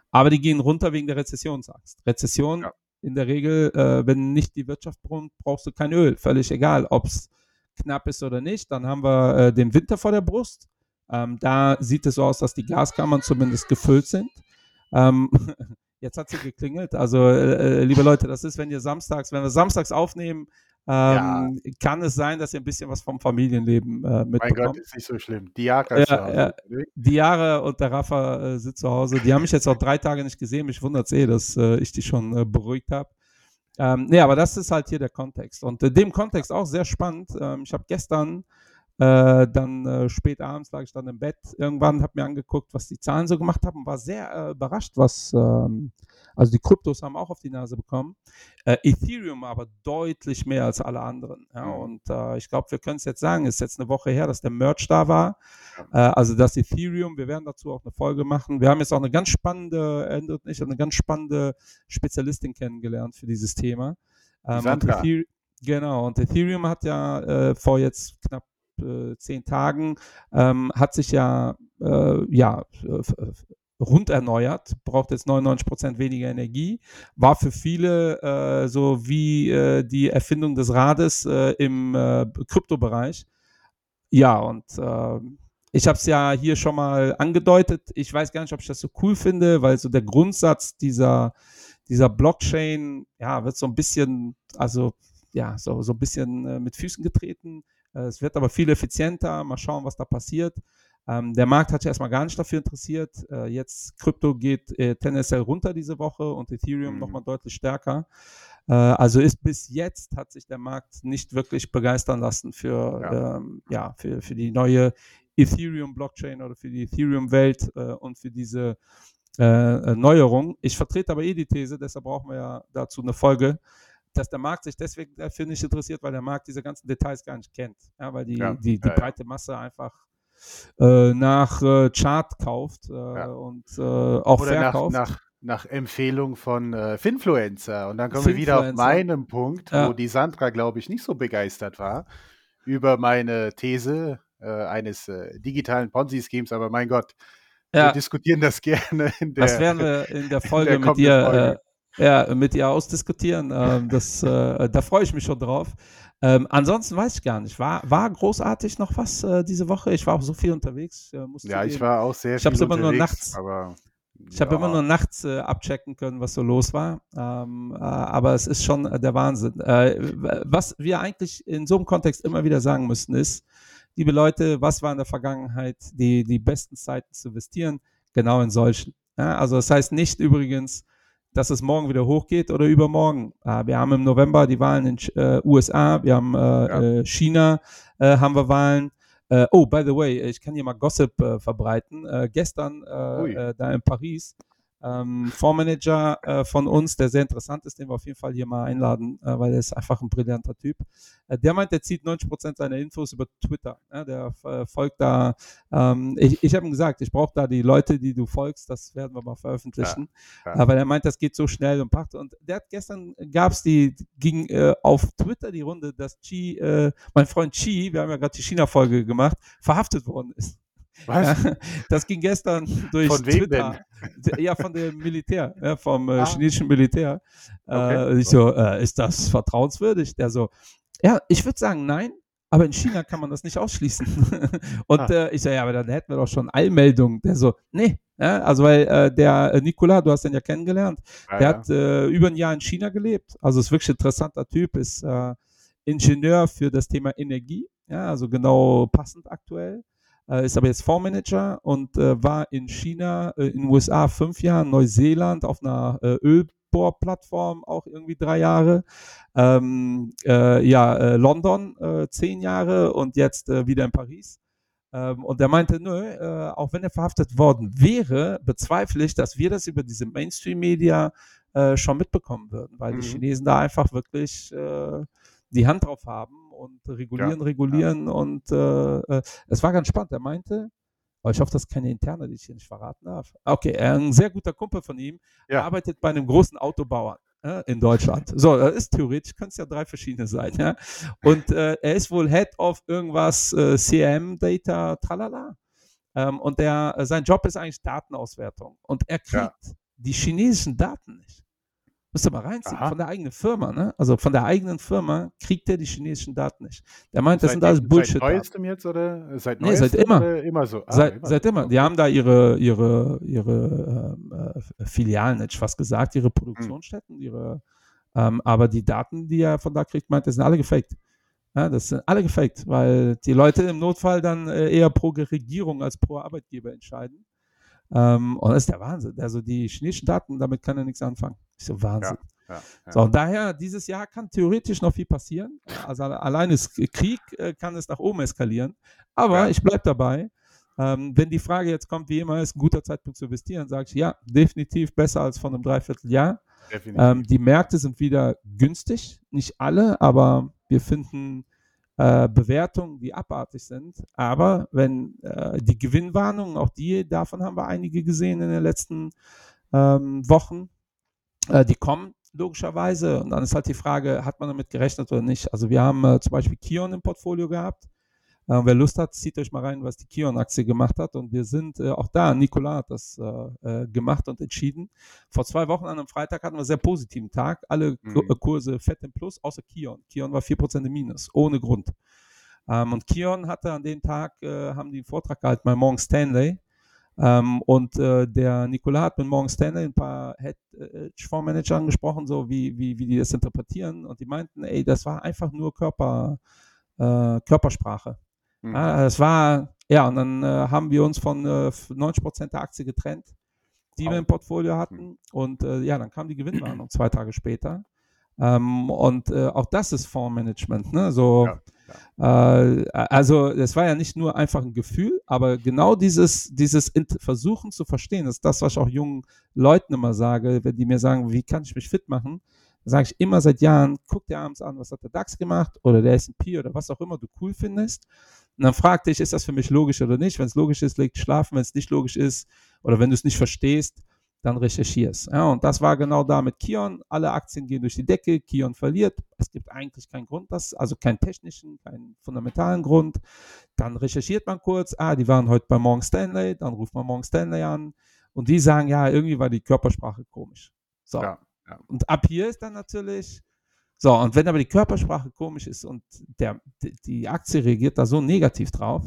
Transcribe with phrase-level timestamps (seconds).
[0.09, 1.99] Aber die gehen runter wegen der Rezessionsangst.
[2.07, 2.73] Rezession Ja.
[3.03, 6.17] in der Regel, äh, wenn nicht die Wirtschaft brummt, brauchst du kein Öl.
[6.17, 7.29] Völlig egal, ob es
[7.79, 8.71] knapp ist oder nicht.
[8.71, 10.67] Dann haben wir äh, den Winter vor der Brust.
[11.11, 14.31] Ähm, da sieht es so aus, dass die Gaskammern zumindest gefüllt sind.
[14.91, 15.29] Ähm,
[15.99, 16.95] jetzt hat sie geklingelt.
[16.95, 20.47] Also, äh, äh, liebe Leute, das ist, wenn ihr samstags, wenn wir samstags aufnehmen,
[20.93, 21.49] ja.
[21.79, 24.57] kann es sein, dass ihr ein bisschen was vom Familienleben äh, mitbekommt.
[24.57, 25.51] Mein Gott, ist nicht so schlimm.
[25.55, 26.33] Diara ist ja.
[26.33, 26.53] Ja,
[26.95, 29.19] Diara und der Rafa äh, sind zu Hause.
[29.19, 30.67] Die haben mich jetzt auch drei Tage nicht gesehen.
[30.67, 33.09] Mich wundert es eh, dass äh, ich die schon äh, beruhigt habe.
[33.77, 35.63] Ähm, nee, aber das ist halt hier der Kontext.
[35.63, 37.31] Und in dem Kontext auch sehr spannend.
[37.39, 38.43] Ähm, ich habe gestern
[38.97, 42.87] äh, dann äh, spät abends lag ich dann im Bett irgendwann, habe mir angeguckt, was
[42.87, 45.91] die Zahlen so gemacht haben, war sehr äh, überrascht, was, ähm,
[46.35, 48.15] also die Kryptos haben auch auf die Nase bekommen.
[48.65, 51.47] Äh, Ethereum aber deutlich mehr als alle anderen.
[51.53, 51.73] Ja, mhm.
[51.73, 54.27] und äh, ich glaube, wir können es jetzt sagen, es ist jetzt eine Woche her,
[54.27, 55.37] dass der Merch da war.
[55.91, 58.61] Äh, also das Ethereum, wir werden dazu auch eine Folge machen.
[58.61, 61.55] Wir haben jetzt auch eine ganz spannende, ändert nicht, eine ganz spannende
[61.87, 63.95] Spezialistin kennengelernt für dieses Thema.
[64.47, 65.25] Ähm, und
[65.61, 68.43] genau, und Ethereum hat ja vor jetzt knapp
[68.81, 69.95] äh, zehn Tagen,
[70.33, 72.63] ähm, hat sich ja, äh, ja
[73.79, 76.79] rund erneuert, braucht jetzt 99 Prozent weniger Energie,
[77.15, 83.25] war für viele äh, so wie äh, die Erfindung des Rades äh, im äh, Kryptobereich.
[84.09, 85.19] Ja, und äh,
[85.71, 87.91] ich habe es ja hier schon mal angedeutet.
[87.95, 91.33] Ich weiß gar nicht, ob ich das so cool finde, weil so der Grundsatz dieser,
[91.89, 94.93] dieser Blockchain, ja, wird so ein bisschen, also
[95.33, 97.63] ja, so, so ein bisschen äh, mit Füßen getreten.
[97.93, 99.41] Es wird aber viel effizienter.
[99.45, 100.57] Mal schauen, was da passiert.
[101.07, 103.25] Ähm, der Markt hat sich erstmal gar nicht dafür interessiert.
[103.29, 106.99] Äh, jetzt Krypto geht äh, tendenziell runter diese Woche und Ethereum mhm.
[106.99, 108.07] nochmal deutlich stärker.
[108.67, 113.37] Äh, also ist bis jetzt hat sich der Markt nicht wirklich begeistern lassen für, ja.
[113.37, 114.93] Ähm, ja für, für die neue
[115.37, 118.77] Ethereum-Blockchain oder für die Ethereum-Welt äh, und für diese
[119.37, 120.57] äh, Neuerung.
[120.61, 123.59] Ich vertrete aber eh die These, deshalb brauchen wir ja dazu eine Folge,
[124.13, 127.37] dass der Markt sich deswegen dafür nicht interessiert, weil der Markt diese ganzen Details gar
[127.37, 127.75] nicht kennt.
[127.99, 130.04] Ja, weil die, ja, die, die ja, breite Masse einfach
[130.79, 134.93] äh, nach äh, Chart kauft äh, und äh, auch Oder verkauft.
[134.93, 137.89] Nach, nach, nach Empfehlung von äh, Finfluencer.
[137.89, 141.15] Und dann kommen wir wieder auf meinen Punkt, wo die Sandra, glaube ich, nicht so
[141.15, 142.05] begeistert war
[142.65, 146.51] über meine These äh, eines digitalen Ponzi-Schemes.
[146.51, 147.13] Aber mein Gott,
[147.71, 150.97] wir diskutieren das gerne in der Das werden wir in der Folge in der mit
[150.97, 151.59] dir Folge
[151.97, 153.53] ja, mit ihr ausdiskutieren.
[153.55, 155.69] Ähm, das, da freue ich mich schon drauf.
[156.21, 157.59] Ähm, ansonsten weiß ich gar nicht.
[157.59, 159.93] War, war großartig noch was äh, diese Woche?
[159.93, 161.11] Ich war auch so viel unterwegs.
[161.13, 163.35] Äh, ja, ich war auch sehr ich viel immer nur nachts.
[163.35, 163.75] Aber,
[164.29, 164.45] ich ja.
[164.45, 167.01] habe immer nur nachts äh, abchecken können, was so los war.
[167.15, 169.59] Ähm, äh, aber es ist schon der Wahnsinn.
[169.59, 170.13] Äh,
[170.45, 173.45] was wir eigentlich in so einem Kontext immer wieder sagen müssen, ist,
[173.95, 177.81] liebe Leute, was war in der Vergangenheit die, die besten Zeiten zu investieren?
[178.13, 178.93] Genau in solchen.
[179.17, 180.85] Ja, also das heißt nicht übrigens,
[181.35, 183.33] dass es morgen wieder hochgeht oder übermorgen.
[183.43, 186.81] Äh, wir haben im November die Wahlen in äh, USA, wir haben äh, ja.
[186.81, 187.59] Äh, China,
[187.99, 188.91] äh, haben wir Wahlen.
[189.29, 192.05] Äh, oh, by the way, ich kann hier mal Gossip verbreiten.
[192.31, 194.35] gestern da in Paris
[194.85, 198.45] ähm, Fondsmanager äh, von uns, der sehr interessant ist, den wir auf jeden Fall hier
[198.45, 200.77] mal einladen, äh, weil er ist einfach ein brillanter Typ.
[201.27, 203.79] Äh, der meint, der zieht 90 Prozent seiner Infos über Twitter.
[203.91, 205.35] Ja, der äh, folgt da.
[205.71, 208.93] Ähm, ich ich habe ihm gesagt, ich brauche da die Leute, die du folgst, das
[208.93, 210.09] werden wir mal veröffentlichen.
[210.45, 210.59] Ja, ja.
[210.61, 212.13] Aber er meint, das geht so schnell und packt.
[212.13, 216.57] Und der hat gestern gab es die, ging äh, auf Twitter die Runde, dass Chi,
[216.59, 220.59] äh, mein Freund Chi, wir haben ja gerade die China-Folge gemacht, verhaftet worden ist.
[221.05, 221.43] Was?
[221.43, 221.53] Ja,
[221.89, 223.79] das ging gestern durch von wem Twitter.
[224.17, 224.43] Denn?
[224.43, 226.25] Ja, von dem Militär, ja, vom äh, ah.
[226.25, 227.21] chinesischen Militär.
[227.65, 228.13] Okay.
[228.13, 230.15] Äh, ich so, äh, ist das vertrauenswürdig?
[230.15, 230.49] Der so,
[231.01, 232.11] ja, ich würde sagen, nein,
[232.49, 234.05] aber in China kann man das nicht ausschließen.
[234.87, 235.07] Und ah.
[235.09, 237.21] äh, ich so, ja, aber dann hätten wir doch schon Allmeldungen.
[237.21, 240.99] Der so, nee, ja, also weil äh, der äh, Nicolas, du hast den ja kennengelernt,
[241.31, 241.57] ja, der ja.
[241.57, 243.35] hat äh, über ein Jahr in China gelebt.
[243.41, 245.33] Also ist wirklich ein interessanter Typ, ist äh,
[245.83, 249.94] Ingenieur für das Thema Energie, ja, also genau passend aktuell äh,
[250.27, 254.65] ist aber jetzt Fondsmanager und äh, war in China, äh, in den USA fünf Jahre,
[254.65, 258.83] Neuseeland auf einer äh, Ölbohrplattform auch irgendwie drei Jahre,
[259.35, 264.39] ähm, äh, ja, äh, London äh, zehn Jahre und jetzt äh, wieder in Paris.
[264.93, 269.37] Ähm, und er meinte, nö, äh, auch wenn er verhaftet worden wäre, bezweifle ich, dass
[269.37, 271.11] wir das über diese Mainstream-Media
[271.53, 273.01] äh, schon mitbekommen würden, weil mhm.
[273.01, 275.03] die Chinesen da einfach wirklich äh,
[275.49, 278.05] die Hand drauf haben und regulieren, ja, regulieren.
[278.07, 278.11] Ja.
[278.11, 280.11] Und äh, äh, es war ganz spannend.
[280.11, 280.69] Er meinte,
[281.21, 283.33] aber ich hoffe, das ist keine interne, die ich hier nicht verraten darf.
[283.43, 285.63] Okay, ein sehr guter Kumpel von ihm ja.
[285.63, 288.31] arbeitet bei einem großen Autobauer äh, in Deutschland.
[288.35, 290.53] So, das ist theoretisch, können es ja drei verschiedene sein.
[290.57, 290.75] Ja?
[291.23, 295.55] Und äh, er ist wohl Head of irgendwas äh, CRM-Data, tralala.
[296.15, 298.77] Ähm, und der, äh, sein Job ist eigentlich Datenauswertung.
[298.81, 299.73] Und er kriegt ja.
[299.97, 301.44] die chinesischen Daten nicht.
[302.15, 302.77] Müsst ihr mal reinziehen.
[302.77, 302.87] Aha.
[302.87, 303.93] Von der eigenen Firma, ne?
[303.97, 306.81] Also von der eigenen Firma kriegt er die chinesischen Daten nicht.
[307.11, 308.21] Der meint, das Seit, sind alles seit Bullshit.
[308.21, 310.37] neuestem jetzt oder seit Nee, seit immer.
[310.41, 310.85] Immer so.
[310.87, 311.67] Ah, Seit, seit immer.
[311.67, 314.31] Die haben da ihre, ihre, ihre ähm,
[314.79, 317.61] äh, Filialen, hätte ich fast gesagt, ihre Produktionsstätten, ihre,
[318.15, 320.95] ähm, aber die Daten, die er von da kriegt, meint, das sind alle gefaked.
[321.53, 325.83] Ja, das sind alle gefaked, weil die Leute im Notfall dann äh, eher pro Regierung
[325.83, 327.25] als pro Arbeitgeber entscheiden.
[327.91, 329.19] Ähm, und das ist der Wahnsinn.
[329.19, 331.35] Also die chinesischen Daten, damit kann er nichts anfangen.
[331.57, 332.17] Ist so Wahnsinn.
[332.47, 332.91] Ja, ja.
[332.91, 335.59] So, und daher, dieses Jahr kann theoretisch noch viel passieren.
[335.87, 338.75] Also alle- allein ist Krieg, äh, kann es nach oben eskalieren.
[339.15, 339.49] Aber Ja.
[339.49, 340.29] ich bleibe dabei.
[340.77, 343.85] Ähm, wenn die Frage jetzt kommt, wie immer, ist ein guter Zeitpunkt zu investieren, sage
[343.87, 346.41] ich ja, definitiv besser als vor einem Dreivierteljahr.
[346.85, 351.45] Ähm, die Märkte sind wieder günstig, nicht alle, aber wir finden
[351.97, 354.03] äh, Bewertungen, die abartig sind.
[354.15, 359.11] Aber wenn äh, die Gewinnwarnungen, auch die, davon haben wir einige gesehen in den letzten
[359.71, 360.69] ähm, Wochen,
[361.49, 363.21] äh, die kommen logischerweise.
[363.23, 365.51] Und dann ist halt die Frage, hat man damit gerechnet oder nicht?
[365.53, 367.85] Also wir haben äh, zum Beispiel Kion im Portfolio gehabt.
[368.47, 371.15] Äh, wer Lust hat, zieht euch mal rein, was die Kion-Aktie gemacht hat.
[371.15, 374.89] Und wir sind äh, auch da, Nicolas hat das äh, äh, gemacht und entschieden.
[375.31, 377.63] Vor zwei Wochen an einem Freitag hatten wir einen sehr positiven Tag.
[377.69, 378.17] Alle Mhm.
[378.29, 380.03] äh, Kurse fett im Plus, außer Kion.
[380.09, 381.89] Kion war 4% im Minus, ohne Grund.
[382.67, 386.59] Ähm, und Kion hatte an dem Tag, haben die einen Vortrag gehalten bei Morgan Stanley.
[387.17, 392.77] Ähm, und äh, der Nicolas hat mit Morgan Stanley ein paar Hedgefondsmanager angesprochen, so wie,
[392.77, 394.05] wie, wie die das interpretieren.
[394.05, 396.39] Und die meinten, ey, das war einfach nur Körper,
[396.97, 398.17] äh, Körpersprache.
[398.61, 398.75] Mhm.
[398.75, 402.83] Ja, das war, ja, und dann äh, haben wir uns von äh, 90% der Aktie
[402.83, 403.33] getrennt,
[403.97, 404.19] die wir Au.
[404.19, 405.17] im Portfolio hatten.
[405.31, 407.85] Und äh, ja, dann kam die Gewinnwarnung zwei Tage später.
[408.39, 411.11] Ähm, und äh, auch das ist Fondsmanagement, ne?
[411.11, 411.61] So, Ja,
[412.17, 417.71] äh, also es war ja nicht nur einfach ein Gefühl, aber genau dieses, dieses Versuchen
[417.71, 420.99] zu verstehen, das ist das, was ich auch jungen Leuten immer sage, wenn die mir
[420.99, 422.41] sagen, wie kann ich mich fit machen,
[422.83, 425.79] dann sage ich immer seit Jahren, guck dir abends an, was hat der DAX gemacht
[425.83, 428.05] oder der S&P oder was auch immer du cool findest.
[428.57, 430.39] Und dann frag dich, ist das für mich logisch oder nicht?
[430.39, 431.55] Wenn es logisch ist, leg dich schlafen.
[431.55, 432.47] Wenn es nicht logisch ist
[432.83, 434.01] oder wenn du es nicht verstehst,
[434.45, 435.29] dann recherchierst.
[435.31, 437.01] Ja, und das war genau da mit Kion.
[437.09, 439.17] Alle Aktien gehen durch die Decke, Kion verliert.
[439.37, 443.17] Es gibt eigentlich keinen Grund, das, also keinen technischen, keinen fundamentalen Grund.
[443.75, 447.23] Dann recherchiert man kurz, ah, die waren heute bei Morgan Stanley, dann ruft man Morgan
[447.23, 447.93] Stanley an
[448.33, 450.71] und die sagen, ja, irgendwie war die Körpersprache komisch.
[451.03, 451.21] So.
[451.21, 451.79] Ja, ja.
[451.87, 453.41] Und ab hier ist dann natürlich,
[453.97, 456.03] so, und wenn aber die Körpersprache komisch ist und
[456.39, 459.03] der, die, die Aktie reagiert da so negativ drauf,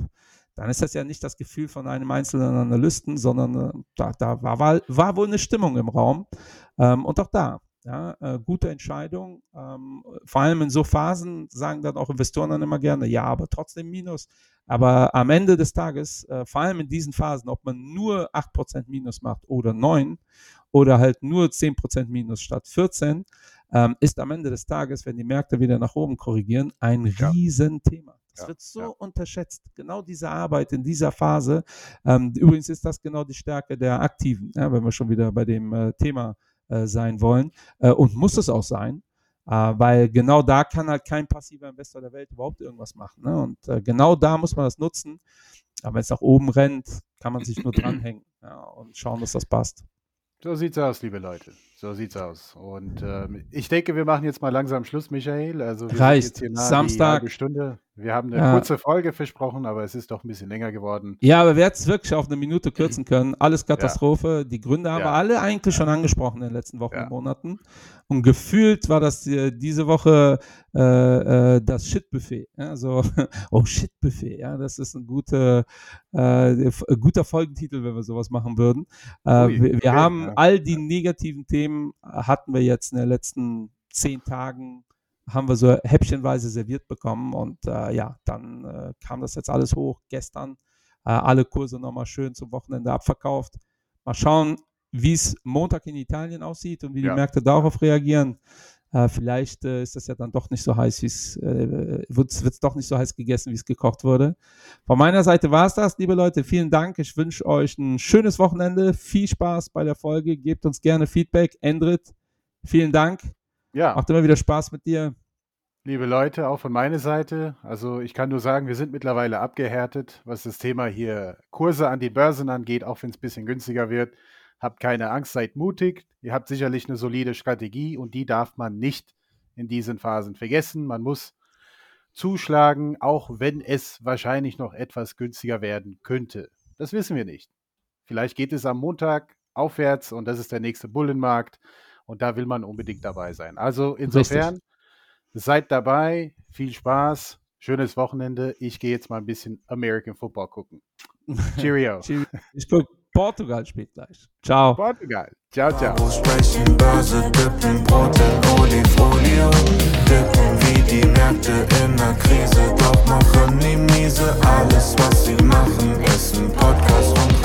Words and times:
dann 0.58 0.70
ist 0.70 0.82
das 0.82 0.92
ja 0.92 1.04
nicht 1.04 1.22
das 1.22 1.36
Gefühl 1.36 1.68
von 1.68 1.86
einem 1.86 2.10
einzelnen 2.10 2.56
Analysten, 2.56 3.16
sondern 3.16 3.54
äh, 3.54 3.72
da, 3.94 4.10
da 4.18 4.42
war, 4.42 4.58
war, 4.58 4.80
war 4.88 5.14
wohl 5.16 5.28
eine 5.28 5.38
Stimmung 5.38 5.76
im 5.76 5.88
Raum. 5.88 6.26
Ähm, 6.78 7.04
und 7.04 7.20
auch 7.20 7.28
da, 7.28 7.60
ja, 7.84 8.16
äh, 8.18 8.40
gute 8.40 8.68
Entscheidung. 8.68 9.40
Ähm, 9.54 10.02
vor 10.24 10.40
allem 10.40 10.62
in 10.62 10.70
so 10.70 10.82
Phasen 10.82 11.46
sagen 11.48 11.80
dann 11.82 11.96
auch 11.96 12.10
Investoren 12.10 12.50
dann 12.50 12.62
immer 12.62 12.80
gerne, 12.80 13.06
ja, 13.06 13.22
aber 13.22 13.46
trotzdem 13.46 13.88
Minus. 13.88 14.26
Aber 14.66 15.14
am 15.14 15.30
Ende 15.30 15.56
des 15.56 15.72
Tages, 15.72 16.24
äh, 16.24 16.44
vor 16.44 16.62
allem 16.62 16.80
in 16.80 16.88
diesen 16.88 17.12
Phasen, 17.12 17.48
ob 17.48 17.64
man 17.64 17.94
nur 17.94 18.28
8% 18.34 18.88
Minus 18.88 19.22
macht 19.22 19.44
oder 19.46 19.72
9 19.72 20.18
oder 20.72 20.98
halt 20.98 21.22
nur 21.22 21.50
10% 21.52 22.10
Minus 22.10 22.40
statt 22.40 22.66
14, 22.66 23.24
ähm, 23.72 23.94
ist 24.00 24.18
am 24.18 24.32
Ende 24.32 24.50
des 24.50 24.66
Tages, 24.66 25.06
wenn 25.06 25.16
die 25.16 25.24
Märkte 25.24 25.60
wieder 25.60 25.78
nach 25.78 25.94
oben 25.94 26.16
korrigieren, 26.16 26.72
ein 26.80 27.06
Ja. 27.16 27.30
Riesenthema. 27.30 28.18
Das 28.38 28.42
Ja, 28.42 28.48
wird 28.48 28.60
so 28.60 28.80
ja. 28.80 28.86
unterschätzt. 28.86 29.62
Genau 29.74 30.02
diese 30.02 30.28
Arbeit 30.30 30.72
in 30.72 30.82
dieser 30.82 31.12
Phase. 31.12 31.64
Ähm, 32.04 32.32
übrigens 32.36 32.68
ist 32.68 32.84
das 32.84 33.00
genau 33.00 33.24
die 33.24 33.34
Stärke 33.34 33.76
der 33.76 34.00
Aktiven, 34.00 34.52
ja, 34.54 34.70
wenn 34.72 34.84
wir 34.84 34.92
schon 34.92 35.08
wieder 35.08 35.32
bei 35.32 35.44
dem 35.44 35.72
äh, 35.72 35.92
Thema 35.94 36.36
äh, 36.68 36.86
sein 36.86 37.20
wollen. 37.20 37.50
Äh, 37.78 37.90
und 37.90 38.14
muss 38.14 38.36
es 38.36 38.48
auch 38.48 38.62
sein. 38.62 39.02
Äh, 39.46 39.50
weil 39.52 40.08
genau 40.10 40.42
da 40.42 40.64
kann 40.64 40.88
halt 40.88 41.04
kein 41.06 41.26
passiver 41.26 41.68
Investor 41.68 42.00
der 42.02 42.12
Welt 42.12 42.30
überhaupt 42.30 42.60
irgendwas 42.60 42.94
machen. 42.94 43.22
Ne? 43.24 43.42
Und 43.42 43.68
äh, 43.68 43.80
genau 43.80 44.14
da 44.14 44.36
muss 44.38 44.54
man 44.54 44.66
das 44.66 44.78
nutzen. 44.78 45.20
Aber 45.82 45.94
wenn 45.94 46.00
es 46.00 46.10
nach 46.10 46.20
oben 46.20 46.48
rennt, 46.50 46.86
kann 47.20 47.32
man 47.32 47.44
sich 47.44 47.62
nur 47.62 47.72
dranhängen 47.72 48.24
und 48.76 48.96
schauen, 48.96 49.20
dass 49.20 49.32
das 49.32 49.46
passt. 49.46 49.84
So 50.40 50.54
sieht's 50.54 50.78
aus, 50.78 51.02
liebe 51.02 51.18
Leute. 51.18 51.52
So 51.76 51.94
sieht's 51.94 52.16
aus. 52.16 52.54
Und 52.54 53.02
ähm, 53.02 53.44
ich 53.50 53.68
denke, 53.68 53.96
wir 53.96 54.04
machen 54.04 54.24
jetzt 54.24 54.40
mal 54.40 54.50
langsam 54.50 54.84
Schluss, 54.84 55.10
Michael. 55.10 55.60
Also 55.62 55.86
wir 55.86 55.90
sind 55.90 56.00
Reicht. 56.00 56.26
jetzt 56.28 56.38
hier 56.38 56.50
Samstag. 56.54 57.28
Stunde. 57.30 57.80
Wir 58.00 58.14
haben 58.14 58.32
eine 58.32 58.42
Ja. 58.42 58.52
kurze 58.52 58.78
Folge 58.78 59.12
versprochen, 59.12 59.66
aber 59.66 59.82
es 59.82 59.94
ist 59.94 60.10
doch 60.10 60.22
ein 60.24 60.28
bisschen 60.28 60.48
länger 60.48 60.70
geworden. 60.72 61.16
Ja, 61.20 61.40
aber 61.42 61.56
wer 61.56 61.66
hätte 61.66 61.78
es 61.78 61.86
wirklich 61.86 62.14
auf 62.14 62.26
eine 62.26 62.36
Minute 62.36 62.70
kürzen 62.70 63.04
können? 63.04 63.34
Alles 63.38 63.66
Katastrophe. 63.66 64.46
Die 64.46 64.60
Gründe 64.60 64.90
haben 64.90 65.00
Ja. 65.00 65.06
wir 65.06 65.12
alle 65.12 65.40
eigentlich 65.40 65.74
schon 65.74 65.88
angesprochen 65.88 66.38
in 66.38 66.48
den 66.48 66.52
letzten 66.52 66.78
Wochen 66.80 66.94
Ja. 66.94 67.02
und 67.04 67.10
Monaten. 67.10 67.58
Und 68.06 68.22
gefühlt 68.22 68.88
war 68.88 69.00
das 69.00 69.26
äh, 69.26 69.50
diese 69.52 69.86
Woche 69.86 70.38
äh, 70.74 71.56
äh, 71.56 71.60
das 71.62 71.86
Shit-Buffet. 71.86 72.48
Ja, 72.56 72.76
so, 72.76 73.02
oh, 73.50 73.64
Shit-Buffet. 73.64 74.38
Ja, 74.38 74.56
das 74.56 74.78
ist 74.78 74.94
ein 74.94 75.06
guter, 75.06 75.64
äh, 76.12 76.20
ein 76.20 76.72
guter 77.00 77.24
Folgentitel, 77.24 77.82
wenn 77.82 77.94
wir 77.94 78.02
sowas 78.02 78.30
machen 78.30 78.56
würden. 78.58 78.86
Äh, 79.24 79.44
Ui, 79.46 79.54
wir 79.54 79.62
wir 79.62 79.76
okay, 79.76 79.88
haben 79.90 80.22
ja. 80.26 80.32
all 80.36 80.60
die 80.60 80.76
negativen 80.76 81.46
Themen, 81.46 81.92
äh, 82.04 82.08
hatten 82.22 82.54
wir 82.54 82.62
jetzt 82.62 82.92
in 82.92 82.98
den 82.98 83.08
letzten 83.08 83.70
zehn 83.90 84.22
Tagen 84.22 84.84
haben 85.28 85.48
wir 85.48 85.56
so 85.56 85.76
häppchenweise 85.84 86.48
serviert 86.50 86.88
bekommen 86.88 87.34
und 87.34 87.58
äh, 87.66 87.92
ja, 87.94 88.16
dann 88.24 88.64
äh, 88.64 88.92
kam 89.06 89.20
das 89.20 89.34
jetzt 89.34 89.50
alles 89.50 89.74
hoch 89.74 90.00
gestern. 90.08 90.56
Äh, 91.04 91.10
alle 91.12 91.44
Kurse 91.44 91.78
nochmal 91.78 92.06
schön 92.06 92.34
zum 92.34 92.50
Wochenende 92.52 92.92
abverkauft. 92.92 93.56
Mal 94.04 94.14
schauen, 94.14 94.56
wie 94.90 95.12
es 95.12 95.34
Montag 95.44 95.86
in 95.86 95.96
Italien 95.96 96.42
aussieht 96.42 96.84
und 96.84 96.94
wie 96.94 97.02
die 97.02 97.06
Ja. 97.08 97.14
Märkte 97.14 97.42
darauf 97.42 97.80
reagieren. 97.82 98.38
Äh, 98.90 99.08
vielleicht 99.08 99.64
äh, 99.66 99.82
ist 99.82 99.96
das 99.96 100.06
ja 100.06 100.14
dann 100.14 100.32
doch 100.32 100.48
nicht 100.48 100.62
so 100.62 100.74
heiß, 100.74 101.02
wie 101.02 101.06
es 101.06 101.36
äh, 101.36 102.04
wird 102.08 102.30
es 102.30 102.60
doch 102.60 102.74
nicht 102.74 102.88
so 102.88 102.96
heiß 102.96 103.14
gegessen, 103.14 103.50
wie 103.50 103.54
es 103.56 103.64
gekocht 103.66 104.02
wurde. 104.02 104.34
Von 104.86 104.98
meiner 104.98 105.22
Seite 105.22 105.50
war 105.50 105.66
es 105.66 105.74
das, 105.74 105.98
liebe 105.98 106.14
Leute. 106.14 106.42
Vielen 106.42 106.70
Dank. 106.70 106.98
Ich 106.98 107.14
wünsche 107.16 107.44
euch 107.44 107.76
ein 107.76 107.98
schönes 107.98 108.38
Wochenende. 108.38 108.94
Viel 108.94 109.28
Spaß 109.28 109.70
bei 109.70 109.84
der 109.84 109.94
Folge. 109.94 110.38
Gebt 110.38 110.64
uns 110.64 110.80
gerne 110.80 111.06
Feedback. 111.06 111.56
Endrit, 111.60 112.14
vielen 112.64 112.92
Dank. 112.92 113.20
Ja, 113.72 113.94
Macht 113.94 114.08
immer 114.10 114.22
wieder 114.22 114.36
Spaß 114.36 114.72
mit 114.72 114.86
dir. 114.86 115.14
liebe 115.84 116.06
Leute, 116.06 116.48
auch 116.48 116.60
von 116.60 116.72
meiner 116.72 116.98
Seite. 116.98 117.56
Also 117.62 118.00
ich 118.00 118.14
kann 118.14 118.28
nur 118.28 118.40
sagen, 118.40 118.66
wir 118.66 118.74
sind 118.74 118.92
mittlerweile 118.92 119.40
abgehärtet, 119.40 120.22
was 120.24 120.42
das 120.42 120.58
Thema 120.58 120.86
hier 120.86 121.38
Kurse 121.50 121.88
an 121.88 122.00
die 122.00 122.10
Börsen 122.10 122.48
angeht, 122.48 122.84
auch 122.84 123.02
wenn 123.02 123.10
es 123.10 123.16
ein 123.16 123.20
bisschen 123.20 123.46
günstiger 123.46 123.90
wird. 123.90 124.14
Habt 124.60 124.80
keine 124.80 125.10
Angst, 125.10 125.32
seid 125.32 125.54
mutig. 125.56 126.06
Ihr 126.20 126.32
habt 126.32 126.48
sicherlich 126.48 126.88
eine 126.88 126.96
solide 126.96 127.34
Strategie 127.34 127.96
und 127.96 128.14
die 128.14 128.26
darf 128.26 128.56
man 128.56 128.78
nicht 128.78 129.14
in 129.54 129.68
diesen 129.68 129.98
Phasen 129.98 130.34
vergessen. 130.34 130.84
Man 130.86 131.02
muss 131.02 131.34
zuschlagen, 132.12 132.96
auch 133.00 133.30
wenn 133.32 133.60
es 133.60 134.04
wahrscheinlich 134.04 134.58
noch 134.58 134.74
etwas 134.74 135.16
günstiger 135.16 135.60
werden 135.60 136.00
könnte. 136.02 136.50
Das 136.76 136.92
wissen 136.92 137.16
wir 137.16 137.24
nicht. 137.24 137.50
Vielleicht 138.06 138.36
geht 138.36 138.52
es 138.52 138.66
am 138.66 138.78
Montag 138.78 139.36
aufwärts 139.54 140.12
und 140.12 140.24
das 140.26 140.38
ist 140.38 140.50
der 140.52 140.60
nächste 140.60 140.88
Bullenmarkt. 140.88 141.60
Und 142.08 142.22
da 142.22 142.36
will 142.36 142.46
man 142.46 142.64
unbedingt 142.64 143.04
dabei 143.04 143.34
sein. 143.34 143.58
Also 143.58 143.94
insofern, 143.94 144.54
Richtig. 144.54 144.64
seid 145.34 145.70
dabei, 145.70 146.34
viel 146.50 146.72
Spaß, 146.72 147.38
schönes 147.58 147.98
Wochenende. 147.98 148.56
Ich 148.60 148.80
gehe 148.80 148.90
jetzt 148.90 149.10
mal 149.10 149.18
ein 149.18 149.26
bisschen 149.26 149.62
American 149.66 150.14
Football 150.14 150.48
gucken. 150.48 150.80
Cheerio. 151.60 152.00
ich 152.54 152.68
gucke 152.68 152.88
Portugal 153.12 153.66
spielt 153.66 153.92
gleich. 153.92 154.26
Ciao. 154.42 154.74
Portugal. 154.74 155.30
Ciao, 155.50 155.70
ciao. 155.76 155.96
Sprechen, 156.10 156.76
Börse, 156.76 157.30
dippen, 157.32 157.84
Brot 157.84 158.16
in 158.16 158.60
Olifolio. 158.60 159.50
Dippen 160.08 160.60
wie 160.62 160.82
die 160.82 161.06
Märkte 161.08 161.66
in 161.82 161.96
der 161.96 162.14
Krise. 162.14 162.74
Doch 162.78 163.06
machen 163.06 163.58
die 163.58 163.76
miese. 163.92 164.34
Alles, 164.46 164.94
was 164.98 165.26
sie 165.26 165.36
machen, 165.44 166.00
ist 166.04 166.38
ein 166.38 166.50
Podcast 166.52 167.18
und 167.18 167.37